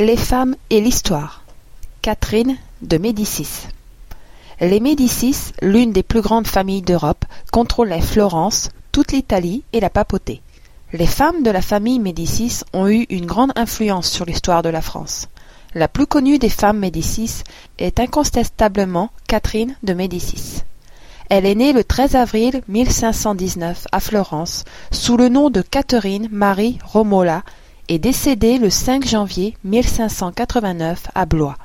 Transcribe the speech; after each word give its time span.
Les 0.00 0.16
femmes 0.16 0.54
et 0.70 0.80
l'histoire. 0.80 1.42
Catherine 2.02 2.56
de 2.82 2.98
Médicis. 2.98 3.66
Les 4.60 4.78
Médicis, 4.78 5.50
l'une 5.60 5.90
des 5.90 6.04
plus 6.04 6.20
grandes 6.20 6.46
familles 6.46 6.82
d'Europe, 6.82 7.24
contrôlaient 7.50 8.00
Florence, 8.00 8.68
toute 8.92 9.10
l'Italie 9.10 9.64
et 9.72 9.80
la 9.80 9.90
papauté. 9.90 10.40
Les 10.92 11.08
femmes 11.08 11.42
de 11.42 11.50
la 11.50 11.62
famille 11.62 11.98
Médicis 11.98 12.60
ont 12.72 12.86
eu 12.86 13.06
une 13.10 13.26
grande 13.26 13.50
influence 13.56 14.08
sur 14.08 14.24
l'histoire 14.24 14.62
de 14.62 14.68
la 14.68 14.82
France. 14.82 15.26
La 15.74 15.88
plus 15.88 16.06
connue 16.06 16.38
des 16.38 16.48
femmes 16.48 16.78
Médicis 16.78 17.42
est 17.80 17.98
incontestablement 17.98 19.10
Catherine 19.26 19.74
de 19.82 19.94
Médicis. 19.94 20.62
Elle 21.28 21.44
est 21.44 21.56
née 21.56 21.72
le 21.72 21.82
13 21.82 22.14
avril 22.14 22.62
1519 22.68 23.88
à 23.90 23.98
Florence 23.98 24.64
sous 24.92 25.16
le 25.16 25.28
nom 25.28 25.50
de 25.50 25.60
Catherine 25.60 26.28
Marie 26.30 26.78
Romola 26.84 27.42
est 27.88 27.98
décédée 27.98 28.58
le 28.58 28.68
5 28.68 29.06
janvier 29.06 29.56
1589 29.64 31.08
à 31.14 31.24
Blois. 31.24 31.56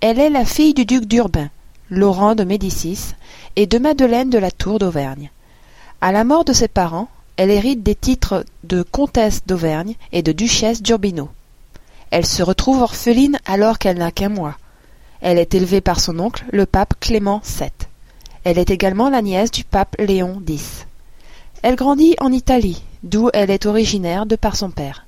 Elle 0.00 0.18
est 0.18 0.30
la 0.30 0.44
fille 0.44 0.74
du 0.74 0.84
duc 0.84 1.04
d'Urbain, 1.04 1.48
Laurent 1.90 2.34
de 2.34 2.44
Médicis, 2.44 3.14
et 3.56 3.66
de 3.66 3.78
Madeleine 3.78 4.30
de 4.30 4.38
la 4.38 4.50
Tour 4.50 4.78
d'Auvergne. 4.78 5.30
À 6.00 6.12
la 6.12 6.24
mort 6.24 6.44
de 6.44 6.52
ses 6.52 6.68
parents, 6.68 7.08
elle 7.36 7.50
hérite 7.50 7.82
des 7.82 7.94
titres 7.94 8.44
de 8.64 8.82
comtesse 8.82 9.42
d'Auvergne 9.46 9.94
et 10.12 10.22
de 10.22 10.32
duchesse 10.32 10.82
d'Urbino. 10.82 11.28
Elle 12.10 12.26
se 12.26 12.42
retrouve 12.42 12.82
orpheline 12.82 13.38
alors 13.46 13.78
qu'elle 13.78 13.98
n'a 13.98 14.10
qu'un 14.10 14.28
mois. 14.28 14.56
Elle 15.20 15.38
est 15.38 15.54
élevée 15.54 15.80
par 15.80 16.00
son 16.00 16.18
oncle, 16.18 16.44
le 16.52 16.66
pape 16.66 16.94
Clément 17.00 17.42
VII. 17.44 17.70
Elle 18.44 18.58
est 18.58 18.70
également 18.70 19.10
la 19.10 19.22
nièce 19.22 19.50
du 19.50 19.64
pape 19.64 19.96
Léon 19.98 20.42
X. 20.46 20.86
Elle 21.62 21.76
grandit 21.76 22.14
en 22.18 22.32
Italie, 22.32 22.82
d'où 23.02 23.30
elle 23.34 23.50
est 23.50 23.66
originaire 23.66 24.26
de 24.26 24.36
par 24.36 24.56
son 24.56 24.70
père. 24.70 25.07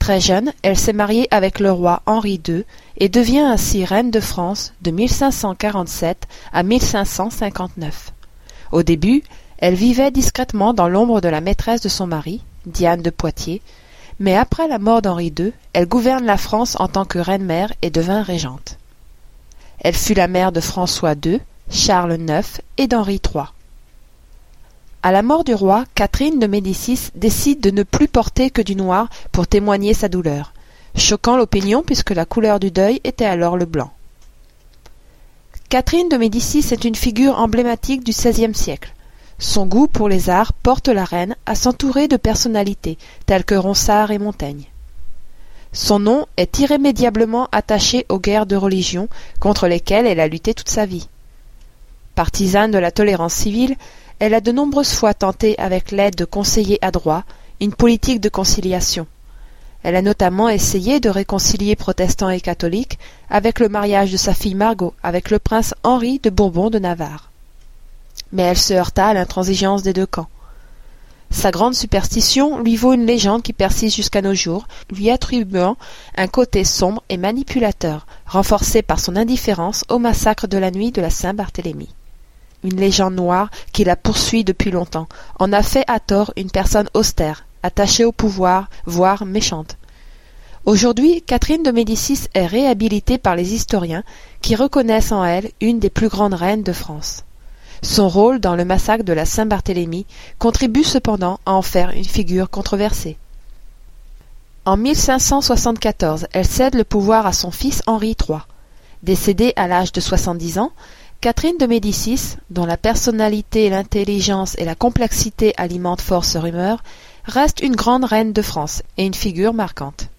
Très 0.00 0.18
jeune, 0.18 0.52
elle 0.62 0.78
s'est 0.78 0.94
mariée 0.94 1.28
avec 1.30 1.60
le 1.60 1.70
roi 1.70 2.02
Henri 2.06 2.40
II 2.48 2.64
et 2.96 3.10
devient 3.10 3.40
ainsi 3.40 3.84
reine 3.84 4.10
de 4.10 4.18
France 4.18 4.72
de 4.80 4.90
1547 4.90 6.26
à 6.52 6.62
1559. 6.62 8.12
Au 8.72 8.82
début, 8.82 9.22
elle 9.58 9.74
vivait 9.74 10.10
discrètement 10.10 10.72
dans 10.72 10.88
l'ombre 10.88 11.20
de 11.20 11.28
la 11.28 11.42
maîtresse 11.42 11.82
de 11.82 11.90
son 11.90 12.06
mari, 12.06 12.42
Diane 12.64 13.02
de 13.02 13.10
Poitiers, 13.10 13.60
mais 14.18 14.36
après 14.36 14.68
la 14.68 14.78
mort 14.78 15.02
d'Henri 15.02 15.34
II, 15.38 15.52
elle 15.74 15.86
gouverne 15.86 16.24
la 16.24 16.38
France 16.38 16.76
en 16.80 16.88
tant 16.88 17.04
que 17.04 17.18
reine-mère 17.18 17.72
et 17.82 17.90
devint 17.90 18.22
régente. 18.22 18.78
Elle 19.80 19.94
fut 19.94 20.14
la 20.14 20.28
mère 20.28 20.50
de 20.50 20.60
François 20.60 21.14
II, 21.24 21.40
Charles 21.70 22.18
IX 22.18 22.62
et 22.78 22.86
d'Henri 22.86 23.20
III. 23.34 23.44
À 25.02 25.12
la 25.12 25.22
mort 25.22 25.44
du 25.44 25.54
roi, 25.54 25.84
Catherine 25.94 26.38
de 26.38 26.46
Médicis 26.46 27.08
décide 27.14 27.60
de 27.60 27.70
ne 27.70 27.84
plus 27.84 28.06
porter 28.06 28.50
que 28.50 28.60
du 28.60 28.76
noir 28.76 29.08
pour 29.32 29.46
témoigner 29.46 29.94
sa 29.94 30.10
douleur, 30.10 30.52
choquant 30.94 31.38
l'opinion 31.38 31.82
puisque 31.82 32.10
la 32.10 32.26
couleur 32.26 32.60
du 32.60 32.70
deuil 32.70 33.00
était 33.04 33.24
alors 33.24 33.56
le 33.56 33.64
blanc. 33.64 33.92
Catherine 35.70 36.10
de 36.10 36.18
Médicis 36.18 36.66
est 36.72 36.84
une 36.84 36.94
figure 36.96 37.38
emblématique 37.38 38.04
du 38.04 38.10
XVIe 38.10 38.54
siècle. 38.54 38.92
Son 39.38 39.64
goût 39.64 39.86
pour 39.86 40.10
les 40.10 40.28
arts 40.28 40.52
porte 40.52 40.88
la 40.88 41.04
reine 41.04 41.34
à 41.46 41.54
s'entourer 41.54 42.06
de 42.06 42.18
personnalités 42.18 42.98
telles 43.24 43.44
que 43.44 43.54
Ronsard 43.54 44.10
et 44.10 44.18
Montaigne. 44.18 44.64
Son 45.72 45.98
nom 45.98 46.26
est 46.36 46.58
irrémédiablement 46.58 47.48
attaché 47.52 48.04
aux 48.10 48.18
guerres 48.18 48.44
de 48.44 48.56
religion 48.56 49.08
contre 49.38 49.66
lesquelles 49.66 50.06
elle 50.06 50.20
a 50.20 50.28
lutté 50.28 50.52
toute 50.52 50.68
sa 50.68 50.84
vie. 50.84 51.08
Partisane 52.16 52.72
de 52.72 52.78
la 52.78 52.90
tolérance 52.90 53.32
civile, 53.32 53.76
elle 54.20 54.34
a 54.34 54.42
de 54.42 54.52
nombreuses 54.52 54.92
fois 54.92 55.14
tenté, 55.14 55.58
avec 55.58 55.90
l'aide 55.90 56.14
de 56.14 56.26
conseillers 56.26 56.78
adroits, 56.82 57.24
une 57.58 57.72
politique 57.72 58.20
de 58.20 58.28
conciliation. 58.28 59.06
Elle 59.82 59.96
a 59.96 60.02
notamment 60.02 60.50
essayé 60.50 61.00
de 61.00 61.08
réconcilier 61.08 61.74
protestants 61.74 62.28
et 62.28 62.42
catholiques 62.42 62.98
avec 63.30 63.58
le 63.58 63.70
mariage 63.70 64.12
de 64.12 64.18
sa 64.18 64.34
fille 64.34 64.54
Margot 64.54 64.92
avec 65.02 65.30
le 65.30 65.38
prince 65.38 65.74
Henri 65.84 66.20
de 66.22 66.28
Bourbon 66.28 66.68
de 66.68 66.78
Navarre. 66.78 67.30
Mais 68.30 68.42
elle 68.42 68.58
se 68.58 68.74
heurta 68.74 69.06
à 69.06 69.14
l'intransigeance 69.14 69.82
des 69.82 69.94
deux 69.94 70.06
camps. 70.06 70.28
Sa 71.30 71.50
grande 71.50 71.74
superstition 71.74 72.58
lui 72.58 72.76
vaut 72.76 72.92
une 72.92 73.06
légende 73.06 73.42
qui 73.42 73.54
persiste 73.54 73.96
jusqu'à 73.96 74.20
nos 74.20 74.34
jours, 74.34 74.68
lui 74.90 75.10
attribuant 75.10 75.78
un 76.16 76.26
côté 76.26 76.64
sombre 76.64 77.02
et 77.08 77.16
manipulateur, 77.16 78.06
renforcé 78.26 78.82
par 78.82 79.00
son 79.00 79.16
indifférence 79.16 79.84
au 79.88 79.98
massacre 79.98 80.46
de 80.46 80.58
la 80.58 80.70
nuit 80.70 80.90
de 80.90 81.00
la 81.00 81.08
Saint-Barthélemy 81.08 81.88
une 82.64 82.76
légende 82.80 83.14
noire 83.14 83.50
qui 83.72 83.84
la 83.84 83.96
poursuit 83.96 84.44
depuis 84.44 84.70
longtemps, 84.70 85.08
en 85.38 85.52
a 85.52 85.62
fait 85.62 85.84
à 85.86 86.00
tort 86.00 86.32
une 86.36 86.50
personne 86.50 86.88
austère, 86.94 87.44
attachée 87.62 88.04
au 88.04 88.12
pouvoir, 88.12 88.68
voire 88.86 89.24
méchante. 89.24 89.76
Aujourd'hui, 90.66 91.22
Catherine 91.22 91.62
de 91.62 91.70
Médicis 91.70 92.28
est 92.34 92.46
réhabilitée 92.46 93.16
par 93.16 93.34
les 93.34 93.54
historiens 93.54 94.04
qui 94.42 94.54
reconnaissent 94.54 95.12
en 95.12 95.24
elle 95.24 95.50
une 95.60 95.78
des 95.78 95.90
plus 95.90 96.08
grandes 96.08 96.34
reines 96.34 96.62
de 96.62 96.72
France. 96.72 97.24
Son 97.82 98.08
rôle 98.08 98.40
dans 98.40 98.56
le 98.56 98.66
massacre 98.66 99.04
de 99.04 99.14
la 99.14 99.24
Saint-Barthélemy 99.24 100.04
contribue 100.38 100.84
cependant 100.84 101.40
à 101.46 101.52
en 101.52 101.62
faire 101.62 101.90
une 101.90 102.04
figure 102.04 102.50
controversée. 102.50 103.16
En 104.66 104.76
1574, 104.76 106.26
elle 106.32 106.46
cède 106.46 106.74
le 106.74 106.84
pouvoir 106.84 107.26
à 107.26 107.32
son 107.32 107.50
fils 107.50 107.82
Henri 107.86 108.14
III. 108.28 108.40
Décédé 109.02 109.54
à 109.56 109.66
l'âge 109.66 109.92
de 109.92 110.00
soixante-dix 110.00 110.58
ans, 110.58 110.72
Catherine 111.20 111.58
de 111.58 111.66
Médicis, 111.66 112.36
dont 112.48 112.64
la 112.64 112.78
personnalité, 112.78 113.68
l'intelligence 113.68 114.54
et 114.58 114.64
la 114.64 114.74
complexité 114.74 115.52
alimentent 115.58 116.00
fort 116.00 116.24
ce 116.24 116.38
rumeur, 116.38 116.82
reste 117.24 117.60
une 117.60 117.76
grande 117.76 118.04
reine 118.04 118.32
de 118.32 118.40
France 118.40 118.82
et 118.96 119.04
une 119.04 119.12
figure 119.12 119.52
marquante. 119.52 120.09